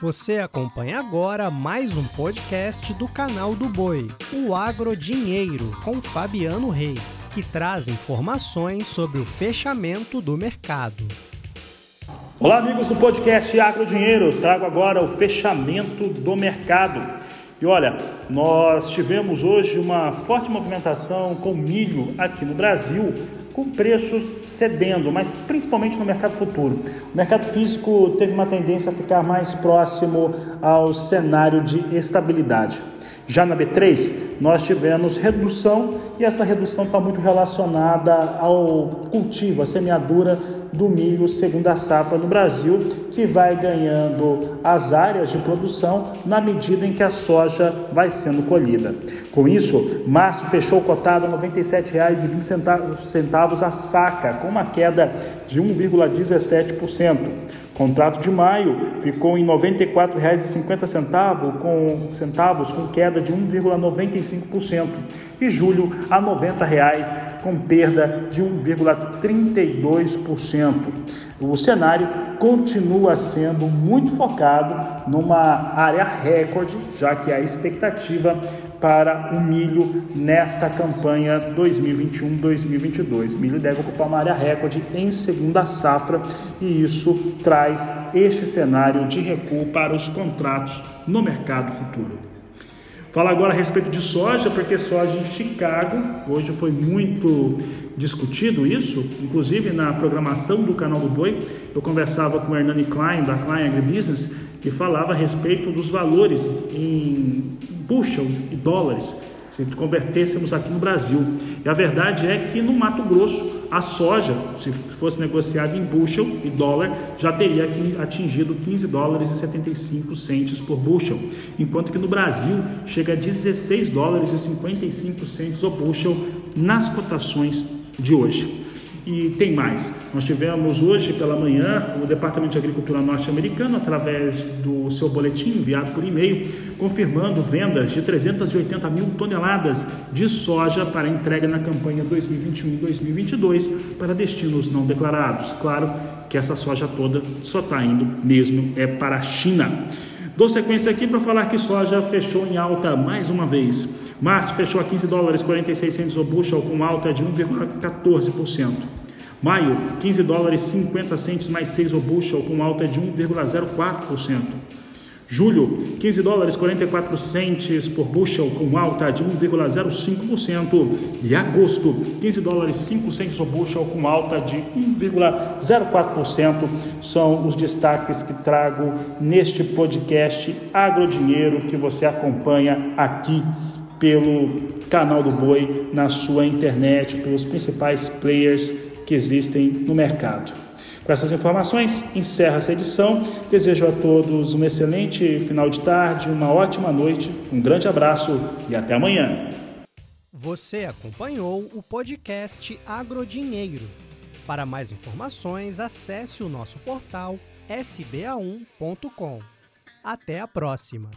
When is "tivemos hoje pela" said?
130.24-131.34